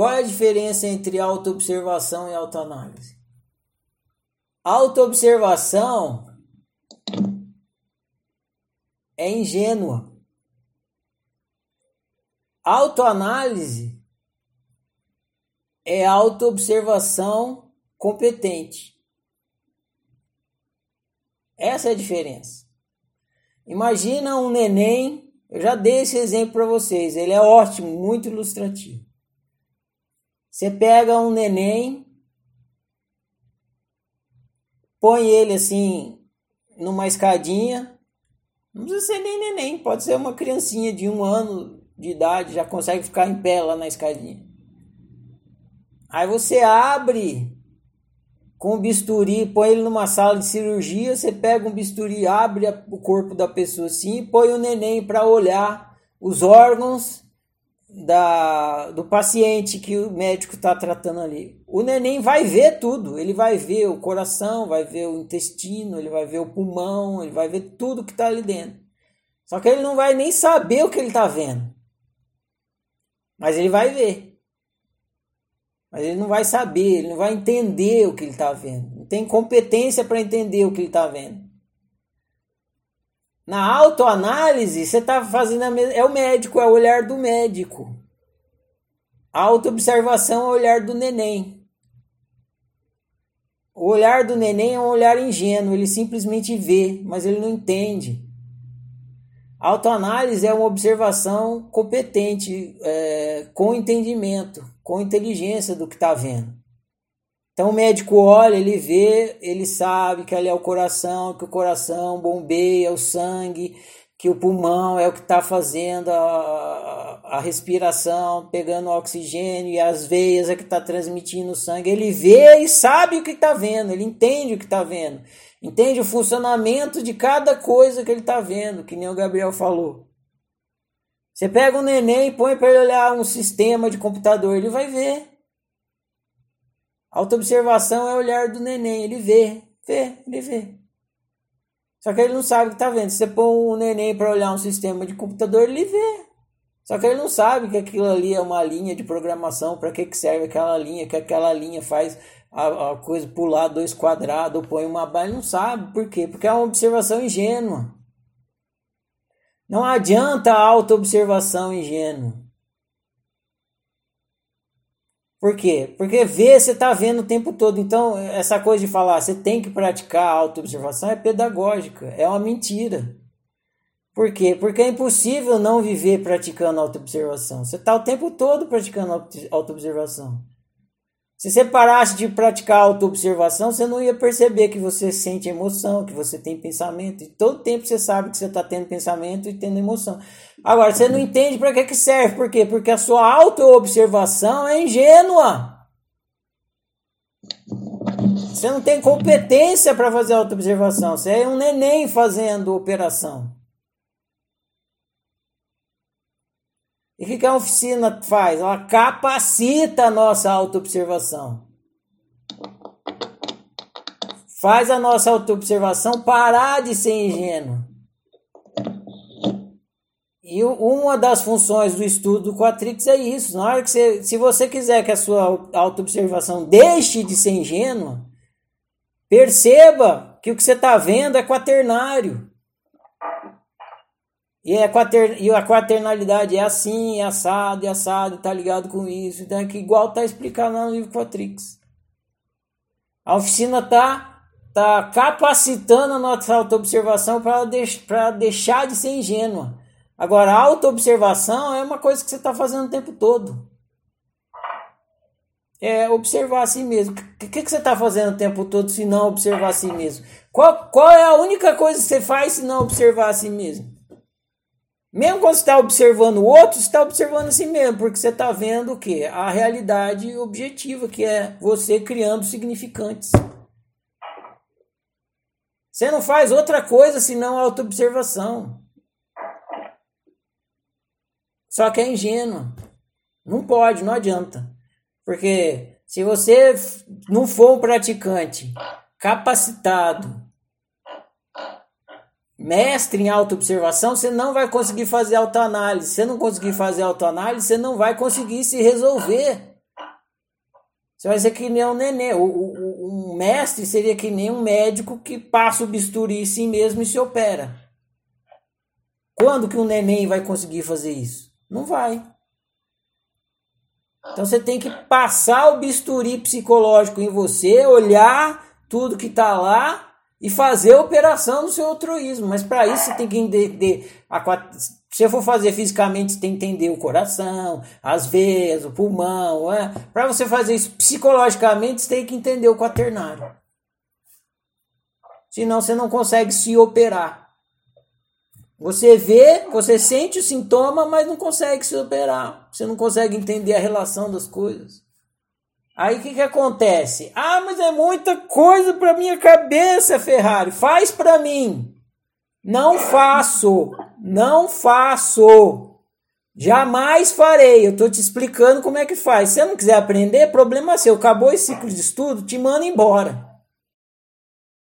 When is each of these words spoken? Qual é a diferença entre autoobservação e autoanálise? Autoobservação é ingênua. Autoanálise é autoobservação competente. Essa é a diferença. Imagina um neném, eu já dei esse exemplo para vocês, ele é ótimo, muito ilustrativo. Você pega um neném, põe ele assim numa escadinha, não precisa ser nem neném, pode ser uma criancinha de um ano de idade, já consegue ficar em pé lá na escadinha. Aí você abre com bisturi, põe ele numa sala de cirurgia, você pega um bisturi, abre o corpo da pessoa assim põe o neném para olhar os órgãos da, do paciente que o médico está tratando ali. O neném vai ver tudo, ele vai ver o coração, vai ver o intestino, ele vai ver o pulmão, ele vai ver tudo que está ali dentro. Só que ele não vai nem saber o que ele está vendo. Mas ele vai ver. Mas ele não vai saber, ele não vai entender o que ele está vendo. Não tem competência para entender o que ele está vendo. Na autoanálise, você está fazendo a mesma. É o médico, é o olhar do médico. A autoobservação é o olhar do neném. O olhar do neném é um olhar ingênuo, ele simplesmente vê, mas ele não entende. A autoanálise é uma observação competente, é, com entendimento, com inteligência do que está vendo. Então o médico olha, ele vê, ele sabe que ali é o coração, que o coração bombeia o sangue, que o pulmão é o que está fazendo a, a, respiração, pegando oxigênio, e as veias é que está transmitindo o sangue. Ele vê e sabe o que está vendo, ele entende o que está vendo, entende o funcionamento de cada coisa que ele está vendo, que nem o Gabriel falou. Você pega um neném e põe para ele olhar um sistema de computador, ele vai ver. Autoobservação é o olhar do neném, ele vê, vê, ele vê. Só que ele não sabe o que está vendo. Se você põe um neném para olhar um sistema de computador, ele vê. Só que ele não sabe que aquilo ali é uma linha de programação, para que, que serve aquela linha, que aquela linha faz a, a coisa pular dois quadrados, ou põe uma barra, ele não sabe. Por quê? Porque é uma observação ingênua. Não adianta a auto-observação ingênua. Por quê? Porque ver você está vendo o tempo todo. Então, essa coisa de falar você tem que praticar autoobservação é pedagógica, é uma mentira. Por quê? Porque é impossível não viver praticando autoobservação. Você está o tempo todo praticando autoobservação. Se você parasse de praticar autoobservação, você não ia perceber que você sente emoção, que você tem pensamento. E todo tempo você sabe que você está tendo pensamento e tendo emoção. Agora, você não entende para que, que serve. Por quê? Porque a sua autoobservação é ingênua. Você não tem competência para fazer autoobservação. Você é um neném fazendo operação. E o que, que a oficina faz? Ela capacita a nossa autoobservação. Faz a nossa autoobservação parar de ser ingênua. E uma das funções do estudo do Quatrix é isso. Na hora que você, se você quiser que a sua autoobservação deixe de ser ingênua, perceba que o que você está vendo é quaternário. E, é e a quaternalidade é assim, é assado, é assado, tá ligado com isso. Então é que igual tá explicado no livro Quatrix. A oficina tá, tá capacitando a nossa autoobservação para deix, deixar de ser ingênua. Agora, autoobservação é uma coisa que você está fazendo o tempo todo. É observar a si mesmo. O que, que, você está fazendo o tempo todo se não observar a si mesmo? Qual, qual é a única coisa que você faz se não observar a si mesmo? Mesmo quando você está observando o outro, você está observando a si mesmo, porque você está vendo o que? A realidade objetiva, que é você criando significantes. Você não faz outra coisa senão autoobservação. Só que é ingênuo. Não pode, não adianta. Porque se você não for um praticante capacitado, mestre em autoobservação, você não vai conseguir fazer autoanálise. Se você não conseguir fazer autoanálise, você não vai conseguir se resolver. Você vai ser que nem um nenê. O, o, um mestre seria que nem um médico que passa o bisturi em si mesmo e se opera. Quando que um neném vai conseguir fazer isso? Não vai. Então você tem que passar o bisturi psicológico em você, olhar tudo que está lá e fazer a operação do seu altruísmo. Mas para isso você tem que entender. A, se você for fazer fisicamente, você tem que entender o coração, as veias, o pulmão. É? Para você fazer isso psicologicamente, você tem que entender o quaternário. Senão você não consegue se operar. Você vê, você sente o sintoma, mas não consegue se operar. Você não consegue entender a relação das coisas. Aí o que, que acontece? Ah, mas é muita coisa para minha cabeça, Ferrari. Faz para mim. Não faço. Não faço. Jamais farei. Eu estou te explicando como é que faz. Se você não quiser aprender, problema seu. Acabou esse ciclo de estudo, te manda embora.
Qual 0.00 0.10
é 0.10 0.20
a 0.20 0.22
diferença 0.22 0.86
entre 0.86 1.18
autoobservação 1.18 2.30
e 2.30 2.34
autoanálise? 2.34 3.18
Autoobservação 4.64 6.24
é 9.14 9.30
ingênua. 9.30 10.10
Autoanálise 12.64 14.02
é 15.84 16.06
autoobservação 16.06 17.70
competente. 17.98 18.98
Essa 21.58 21.90
é 21.90 21.92
a 21.92 21.94
diferença. 21.94 22.66
Imagina 23.66 24.40
um 24.40 24.48
neném, 24.48 25.30
eu 25.50 25.60
já 25.60 25.74
dei 25.74 26.00
esse 26.00 26.16
exemplo 26.16 26.54
para 26.54 26.64
vocês, 26.64 27.16
ele 27.16 27.34
é 27.34 27.40
ótimo, 27.42 27.98
muito 27.98 28.30
ilustrativo. 28.30 29.09
Você 30.60 30.70
pega 30.70 31.18
um 31.18 31.30
neném, 31.30 32.04
põe 35.00 35.26
ele 35.26 35.54
assim 35.54 36.18
numa 36.76 37.06
escadinha, 37.06 37.98
não 38.74 38.84
precisa 38.84 39.06
ser 39.06 39.20
nem 39.20 39.40
neném, 39.40 39.78
pode 39.78 40.04
ser 40.04 40.16
uma 40.16 40.34
criancinha 40.34 40.92
de 40.92 41.08
um 41.08 41.24
ano 41.24 41.82
de 41.96 42.10
idade, 42.10 42.52
já 42.52 42.62
consegue 42.62 43.02
ficar 43.02 43.26
em 43.26 43.40
pé 43.40 43.62
lá 43.62 43.74
na 43.74 43.88
escadinha. 43.88 44.46
Aí 46.10 46.26
você 46.26 46.58
abre 46.58 47.56
com 48.58 48.78
bisturi, 48.78 49.46
põe 49.46 49.70
ele 49.70 49.82
numa 49.82 50.06
sala 50.06 50.38
de 50.38 50.44
cirurgia, 50.44 51.16
você 51.16 51.32
pega 51.32 51.66
um 51.66 51.72
bisturi, 51.72 52.26
abre 52.26 52.66
o 52.90 52.98
corpo 52.98 53.34
da 53.34 53.48
pessoa 53.48 53.86
assim 53.86 54.26
põe 54.26 54.52
o 54.52 54.58
neném 54.58 55.06
para 55.06 55.24
olhar 55.24 55.96
os 56.20 56.42
órgãos 56.42 57.24
da, 57.92 58.90
do 58.90 59.04
paciente 59.04 59.78
que 59.78 59.98
o 59.98 60.10
médico 60.10 60.54
está 60.54 60.74
tratando 60.74 61.20
ali. 61.20 61.60
O 61.66 61.82
neném 61.82 62.20
vai 62.20 62.44
ver 62.44 62.78
tudo, 62.78 63.18
ele 63.18 63.34
vai 63.34 63.56
ver 63.56 63.88
o 63.88 64.00
coração, 64.00 64.68
vai 64.68 64.84
ver 64.84 65.06
o 65.06 65.20
intestino, 65.20 65.98
ele 65.98 66.08
vai 66.08 66.26
ver 66.26 66.38
o 66.38 66.50
pulmão, 66.50 67.22
ele 67.22 67.32
vai 67.32 67.48
ver 67.48 67.76
tudo 67.76 68.04
que 68.04 68.12
está 68.12 68.26
ali 68.26 68.42
dentro. 68.42 68.80
Só 69.44 69.58
que 69.58 69.68
ele 69.68 69.82
não 69.82 69.96
vai 69.96 70.14
nem 70.14 70.30
saber 70.30 70.84
o 70.84 70.90
que 70.90 70.98
ele 70.98 71.08
está 71.08 71.26
vendo. 71.26 71.74
Mas 73.36 73.56
ele 73.56 73.68
vai 73.68 73.92
ver. 73.92 74.38
Mas 75.90 76.04
ele 76.04 76.14
não 76.14 76.28
vai 76.28 76.44
saber, 76.44 76.98
ele 76.98 77.08
não 77.08 77.16
vai 77.16 77.32
entender 77.32 78.06
o 78.06 78.14
que 78.14 78.22
ele 78.22 78.30
está 78.30 78.52
vendo. 78.52 78.94
Não 78.94 79.06
tem 79.06 79.24
competência 79.24 80.04
para 80.04 80.20
entender 80.20 80.64
o 80.64 80.72
que 80.72 80.80
ele 80.80 80.86
está 80.86 81.08
vendo. 81.08 81.49
Na 83.50 83.66
autoanálise, 83.78 84.86
você 84.86 84.98
está 84.98 85.24
fazendo 85.24 85.62
a 85.62 85.70
mesma. 85.72 85.92
É 85.92 86.04
o 86.04 86.12
médico, 86.12 86.60
é 86.60 86.66
o 86.68 86.70
olhar 86.70 87.04
do 87.04 87.16
médico. 87.16 87.92
A 89.32 89.42
autoobservação 89.42 90.42
é 90.42 90.44
o 90.44 90.50
olhar 90.50 90.80
do 90.86 90.94
neném. 90.94 91.60
O 93.74 93.88
olhar 93.88 94.22
do 94.22 94.36
neném 94.36 94.74
é 94.74 94.78
um 94.78 94.86
olhar 94.86 95.18
ingênuo, 95.18 95.74
ele 95.74 95.88
simplesmente 95.88 96.56
vê, 96.56 97.00
mas 97.02 97.26
ele 97.26 97.40
não 97.40 97.48
entende. 97.50 98.24
A 99.58 99.70
autoanálise 99.70 100.46
é 100.46 100.54
uma 100.54 100.66
observação 100.66 101.62
competente, 101.72 102.76
é, 102.82 103.48
com 103.52 103.74
entendimento, 103.74 104.64
com 104.80 105.00
inteligência 105.00 105.74
do 105.74 105.88
que 105.88 105.96
está 105.96 106.14
vendo. 106.14 106.59
Então 107.60 107.68
o 107.68 107.74
médico 107.74 108.16
olha, 108.16 108.56
ele 108.56 108.78
vê, 108.78 109.36
ele 109.42 109.66
sabe 109.66 110.24
que 110.24 110.34
ali 110.34 110.48
é 110.48 110.54
o 110.54 110.58
coração, 110.58 111.36
que 111.36 111.44
o 111.44 111.48
coração 111.48 112.18
bombeia 112.18 112.90
o 112.90 112.96
sangue, 112.96 113.76
que 114.16 114.30
o 114.30 114.34
pulmão 114.34 114.98
é 114.98 115.06
o 115.06 115.12
que 115.12 115.20
está 115.20 115.42
fazendo 115.42 116.08
a, 116.08 117.20
a, 117.22 117.40
respiração, 117.42 118.48
pegando 118.50 118.88
oxigênio, 118.88 119.74
e 119.74 119.78
as 119.78 120.06
veias 120.06 120.48
é 120.48 120.56
que 120.56 120.62
está 120.62 120.80
transmitindo 120.80 121.52
o 121.52 121.54
sangue. 121.54 121.90
Ele 121.90 122.10
vê 122.10 122.60
e 122.60 122.66
sabe 122.66 123.18
o 123.18 123.22
que 123.22 123.32
está 123.32 123.52
vendo, 123.52 123.92
ele 123.92 124.04
entende 124.04 124.54
o 124.54 124.58
que 124.58 124.64
está 124.64 124.82
vendo, 124.82 125.20
entende 125.62 126.00
o 126.00 126.04
funcionamento 126.04 127.02
de 127.02 127.12
cada 127.12 127.54
coisa 127.54 128.02
que 128.02 128.10
ele 128.10 128.20
está 128.20 128.40
vendo, 128.40 128.84
que 128.84 128.96
nem 128.96 129.10
o 129.10 129.14
Gabriel 129.14 129.52
falou. 129.52 130.06
Você 131.34 131.46
pega 131.46 131.78
um 131.78 131.82
neném 131.82 132.28
e 132.28 132.32
põe 132.32 132.56
para 132.56 132.70
ele 132.70 132.78
olhar 132.78 133.12
um 133.12 133.22
sistema 133.22 133.90
de 133.90 133.98
computador, 133.98 134.56
ele 134.56 134.70
vai 134.70 134.86
ver. 134.86 135.29
Autoobservação 137.10 138.08
é 138.08 138.14
o 138.14 138.18
olhar 138.18 138.48
do 138.52 138.60
neném, 138.60 139.02
ele 139.04 139.16
vê, 139.16 139.62
vê, 139.86 140.18
ele 140.26 140.40
vê. 140.40 140.74
Só 142.00 142.14
que 142.14 142.20
ele 142.20 142.32
não 142.32 142.42
sabe 142.42 142.66
o 142.66 142.68
que 142.70 142.76
está 142.76 142.88
vendo. 142.88 143.10
Se 143.10 143.18
você 143.18 143.26
põe 143.26 143.44
um 143.44 143.76
neném 143.76 144.16
para 144.16 144.30
olhar 144.30 144.52
um 144.52 144.58
sistema 144.58 145.04
de 145.04 145.14
computador, 145.14 145.68
ele 145.68 145.84
vê. 145.84 146.26
Só 146.84 146.98
que 146.98 147.06
ele 147.06 147.16
não 147.16 147.28
sabe 147.28 147.68
que 147.68 147.76
aquilo 147.76 148.06
ali 148.06 148.34
é 148.34 148.40
uma 148.40 148.64
linha 148.64 148.96
de 148.96 149.04
programação, 149.04 149.76
para 149.76 149.92
que, 149.92 150.06
que 150.06 150.16
serve 150.16 150.46
aquela 150.46 150.78
linha, 150.78 151.06
que 151.06 151.16
aquela 151.16 151.52
linha 151.52 151.82
faz 151.82 152.18
a, 152.50 152.92
a 152.92 152.96
coisa 152.96 153.28
pular 153.28 153.68
dois 153.68 153.92
quadrados, 153.92 154.60
ou 154.60 154.66
põe 154.66 154.86
uma 154.86 155.06
barra, 155.06 155.26
ele 155.26 155.34
não 155.34 155.42
sabe. 155.42 155.92
Por 155.92 156.08
quê? 156.08 156.26
Porque 156.26 156.46
é 156.46 156.52
uma 156.52 156.64
observação 156.64 157.22
ingênua. 157.22 157.94
Não 159.68 159.84
adianta 159.84 160.52
a 160.52 160.58
auto-observação 160.58 161.72
ingênua. 161.72 162.49
Por 165.40 165.56
quê? 165.56 165.94
Porque 165.96 166.22
ver 166.24 166.60
você 166.60 166.72
está 166.72 166.92
vendo 166.92 167.20
o 167.20 167.26
tempo 167.26 167.52
todo. 167.54 167.80
Então, 167.80 168.18
essa 168.18 168.60
coisa 168.60 168.84
de 168.84 168.92
falar 168.92 169.20
você 169.20 169.34
tem 169.34 169.62
que 169.62 169.70
praticar 169.70 170.28
autoobservação 170.28 171.10
é 171.10 171.16
pedagógica, 171.16 172.06
é 172.08 172.28
uma 172.28 172.38
mentira. 172.38 173.16
Por 174.14 174.32
quê? 174.34 174.54
Porque 174.54 174.82
é 174.82 174.88
impossível 174.88 175.58
não 175.58 175.80
viver 175.80 176.22
praticando 176.22 176.80
autoobservação. 176.80 177.64
Você 177.64 177.76
está 177.76 177.94
o 177.94 178.04
tempo 178.04 178.30
todo 178.32 178.66
praticando 178.66 179.26
autoobservação. 179.50 180.42
Se 181.40 181.50
você 181.50 181.64
parasse 181.64 182.16
de 182.16 182.28
praticar 182.28 182.82
autoobservação, 182.82 183.72
você 183.72 183.86
não 183.86 184.02
ia 184.02 184.12
perceber 184.12 184.68
que 184.68 184.78
você 184.78 185.10
sente 185.10 185.48
emoção, 185.48 186.04
que 186.04 186.12
você 186.12 186.38
tem 186.38 186.60
pensamento. 186.60 187.24
E 187.24 187.28
todo 187.28 187.62
tempo 187.62 187.86
você 187.86 187.98
sabe 187.98 188.28
que 188.28 188.36
você 188.36 188.44
está 188.44 188.62
tendo 188.62 188.84
pensamento 188.84 189.48
e 189.48 189.54
tendo 189.54 189.78
emoção. 189.78 190.20
Agora, 190.62 190.92
você 190.92 191.08
não 191.08 191.18
entende 191.18 191.56
para 191.56 191.72
que, 191.72 191.84
que 191.84 191.94
serve. 191.94 192.36
Por 192.36 192.50
quê? 192.50 192.66
Porque 192.66 192.90
a 192.90 192.98
sua 192.98 193.26
autoobservação 193.26 194.68
é 194.68 194.82
ingênua. 194.82 195.78
Você 198.50 198.70
não 198.70 198.82
tem 198.82 199.00
competência 199.00 199.94
para 199.94 200.12
fazer 200.12 200.34
autoobservação. 200.34 201.16
Você 201.16 201.30
é 201.30 201.48
um 201.48 201.56
neném 201.56 202.06
fazendo 202.06 202.76
operação. 202.76 203.50
E 207.20 207.24
o 207.24 207.26
que, 207.26 207.36
que 207.36 207.44
a 207.44 207.54
oficina 207.54 208.22
faz? 208.22 208.60
Ela 208.60 208.86
capacita 208.86 210.06
a 210.06 210.10
nossa 210.10 210.50
autoobservação. 210.50 211.68
Faz 214.58 214.90
a 214.90 214.98
nossa 214.98 215.30
autoobservação 215.30 216.22
parar 216.22 216.80
de 216.80 216.94
ser 216.94 217.12
ingênua. 217.12 217.86
E 220.42 220.64
uma 220.64 221.18
das 221.18 221.42
funções 221.42 221.94
do 221.94 222.02
estudo 222.02 222.52
do 222.52 222.56
Quatrix 222.56 223.06
é 223.06 223.16
isso. 223.16 223.54
Na 223.54 223.64
hora 223.64 223.82
que 223.82 223.90
você, 223.90 224.22
se 224.22 224.38
você 224.38 224.66
quiser 224.66 225.04
que 225.04 225.12
a 225.12 225.16
sua 225.16 225.68
autoobservação 225.74 226.64
deixe 226.64 227.22
de 227.22 227.36
ser 227.36 227.50
ingênua, 227.50 228.24
perceba 229.28 230.38
que 230.42 230.50
o 230.50 230.56
que 230.56 230.64
você 230.64 230.72
está 230.72 230.96
vendo 230.96 231.36
é 231.36 231.42
quaternário. 231.42 232.49
E, 234.64 234.76
é 234.76 234.90
e 235.38 235.50
a 235.50 235.62
quaternalidade 235.62 236.56
é 236.56 236.62
assim, 236.62 237.20
é 237.20 237.24
assado, 237.24 237.86
é 237.86 237.88
assado, 237.88 238.38
tá 238.38 238.52
ligado 238.52 238.88
com 238.88 239.08
isso. 239.08 239.42
Então 239.42 239.58
é 239.58 239.66
que 239.66 239.78
igual 239.78 240.12
tá 240.12 240.24
explicado 240.24 240.76
no 240.76 240.90
livro 240.90 241.10
Quatrix. 241.10 241.80
A 243.24 243.36
oficina 243.36 243.82
tá, 243.82 244.42
tá 244.74 245.04
capacitando 245.04 246.14
a 246.14 246.18
nossa 246.18 246.54
autoobservação 246.54 247.40
para 247.40 247.64
deix, 247.64 248.04
deixar 248.38 248.86
de 248.86 248.96
ser 248.96 249.10
ingênua. 249.10 249.78
Agora, 250.16 250.52
autoobservação 250.52 251.74
é 251.74 251.82
uma 251.82 251.98
coisa 251.98 252.22
que 252.22 252.28
você 252.28 252.36
está 252.36 252.52
fazendo 252.54 252.86
o 252.86 252.90
tempo 252.90 253.12
todo. 253.12 253.66
É 255.80 256.10
observar 256.10 256.62
a 256.62 256.66
si 256.66 256.84
mesmo. 256.84 257.14
O 257.14 257.38
que, 257.38 257.48
que, 257.48 257.70
você 257.70 257.78
está 257.78 257.96
fazendo 257.96 258.34
o 258.34 258.36
tempo 258.36 258.66
todo 258.66 258.90
se 258.90 259.06
não 259.06 259.28
observar 259.28 259.68
a 259.68 259.72
si 259.72 259.90
mesmo? 259.90 260.26
Qual, 260.52 260.90
qual 260.90 261.10
é 261.10 261.22
a 261.22 261.34
única 261.36 261.74
coisa 261.74 261.98
que 261.98 262.04
você 262.04 262.20
faz 262.20 262.54
se 262.54 262.62
não 262.62 262.82
observar 262.82 263.30
a 263.30 263.32
si 263.32 263.48
mesmo? 263.48 263.99
Mesmo 265.12 265.40
quando 265.40 265.54
você 265.54 265.60
está 265.60 265.78
observando 265.78 266.38
o 266.38 266.44
outro, 266.44 266.78
você 266.78 266.86
está 266.86 267.02
observando 267.02 267.48
a 267.48 267.52
si 267.52 267.66
mesmo, 267.66 267.98
porque 267.98 268.16
você 268.16 268.28
está 268.28 268.52
vendo 268.52 268.92
o 268.92 268.98
que? 268.98 269.24
A 269.24 269.50
realidade 269.50 270.36
objetiva, 270.36 271.08
que 271.08 271.24
é 271.24 271.56
você 271.60 271.98
criando 271.98 272.44
significantes. 272.44 273.32
Você 275.90 276.10
não 276.10 276.22
faz 276.22 276.52
outra 276.52 276.80
coisa 276.80 277.20
senão 277.20 277.58
autoobservação. 277.58 278.80
Só 281.68 281.90
que 281.90 282.00
é 282.00 282.08
ingênuo. 282.08 282.72
Não 283.44 283.66
pode, 283.66 284.04
não 284.04 284.12
adianta. 284.12 284.70
Porque 285.24 286.00
se 286.06 286.22
você 286.22 286.74
não 287.28 287.46
for 287.46 287.76
um 287.76 287.80
praticante 287.80 288.72
capacitado, 289.18 290.49
mestre 292.60 293.22
em 293.22 293.30
autoobservação, 293.30 294.14
você 294.14 294.30
não 294.30 294.52
vai 294.52 294.68
conseguir 294.68 295.06
fazer 295.06 295.36
autoanálise. 295.36 296.08
Se 296.08 296.14
você 296.16 296.24
não 296.26 296.36
conseguir 296.36 296.74
fazer 296.74 297.02
autoanálise, 297.02 297.66
você 297.66 297.78
não 297.78 297.96
vai 297.96 298.14
conseguir 298.16 298.62
se 298.64 298.82
resolver. 298.82 299.78
Você 301.16 301.28
vai 301.28 301.38
ser 301.38 301.50
que 301.52 301.70
nem 301.70 301.84
um 301.84 301.94
nenê. 301.94 302.34
O, 302.34 302.44
o, 302.44 303.32
um 303.32 303.36
mestre 303.36 303.86
seria 303.86 304.14
que 304.14 304.30
nem 304.30 304.50
um 304.50 304.60
médico 304.60 305.18
que 305.18 305.38
passa 305.38 305.84
o 305.84 305.86
bisturi 305.86 306.40
em 306.40 306.44
si 306.44 306.66
mesmo 306.66 307.00
e 307.00 307.06
se 307.06 307.18
opera. 307.18 307.74
Quando 309.34 309.68
que 309.68 309.76
um 309.78 309.84
neném 309.84 310.26
vai 310.26 310.44
conseguir 310.44 310.82
fazer 310.82 311.12
isso? 311.12 311.50
Não 311.68 311.86
vai. 311.86 312.22
Então 314.32 314.44
você 314.44 314.60
tem 314.60 314.78
que 314.78 314.90
passar 315.06 315.72
o 315.72 315.78
bisturi 315.78 316.36
psicológico 316.36 317.22
em 317.22 317.30
você, 317.30 317.86
olhar 317.86 318.62
tudo 318.86 319.16
que 319.16 319.26
está 319.26 319.58
lá 319.58 320.09
e 320.40 320.48
fazer 320.48 320.94
a 320.94 321.00
operação 321.00 321.66
do 321.66 321.70
seu 321.70 321.86
altruísmo. 321.86 322.46
Mas 322.46 322.62
para 322.62 322.86
isso 322.86 323.04
você 323.04 323.14
tem 323.14 323.28
que 323.28 323.36
entender. 323.36 324.24
A, 324.28 324.40
se 324.74 325.00
você 325.10 325.28
for 325.28 325.42
fazer 325.42 325.72
fisicamente, 325.72 326.32
você 326.32 326.40
tem 326.40 326.56
que 326.56 326.64
entender 326.64 326.88
o 326.90 326.96
coração, 326.96 327.82
as 328.02 328.26
veias, 328.26 328.84
o 328.84 328.90
pulmão. 328.90 329.72
É? 329.72 329.92
Para 330.12 330.26
você 330.26 330.46
fazer 330.46 330.74
isso 330.74 330.90
psicologicamente, 330.92 332.00
você 332.00 332.08
tem 332.08 332.26
que 332.26 332.34
entender 332.34 332.68
o 332.68 332.76
quaternário. 332.76 333.54
Senão 335.50 335.80
você 335.82 335.94
não 335.94 336.08
consegue 336.08 336.52
se 336.52 336.76
operar. 336.76 337.50
Você 338.78 339.18
vê, 339.18 339.66
você 339.70 339.98
sente 339.98 340.38
o 340.38 340.42
sintoma, 340.42 341.04
mas 341.04 341.26
não 341.26 341.36
consegue 341.36 341.84
se 341.84 341.94
operar. 341.94 342.68
Você 342.72 342.86
não 342.86 342.96
consegue 342.96 343.36
entender 343.36 343.74
a 343.74 343.78
relação 343.78 344.30
das 344.30 344.46
coisas. 344.46 345.02
Aí 346.00 346.16
o 346.16 346.20
que, 346.22 346.32
que 346.32 346.40
acontece? 346.40 347.30
Ah, 347.34 347.60
mas 347.60 347.78
é 347.78 347.90
muita 347.90 348.34
coisa 348.34 348.94
para 348.94 349.12
minha 349.18 349.36
cabeça, 349.36 350.18
Ferrari. 350.18 350.70
Faz 350.70 351.10
para 351.10 351.38
mim. 351.38 351.94
Não 352.64 352.98
faço. 352.98 353.90
Não 354.18 354.66
faço. 354.66 355.90
Jamais 356.56 357.32
farei. 357.32 357.86
Eu 357.86 357.90
estou 357.90 358.08
te 358.08 358.18
explicando 358.18 358.80
como 358.80 358.96
é 358.96 359.04
que 359.04 359.14
faz. 359.14 359.50
Se 359.50 359.56
você 359.56 359.64
não 359.66 359.76
quiser 359.76 359.92
aprender, 359.92 360.50
problema 360.50 360.96
seu. 360.96 361.16
Acabou 361.16 361.52
esse 361.52 361.66
ciclo 361.66 361.90
de 361.90 362.00
estudo, 362.00 362.46
te 362.46 362.56
manda 362.56 362.86
embora. 362.86 363.49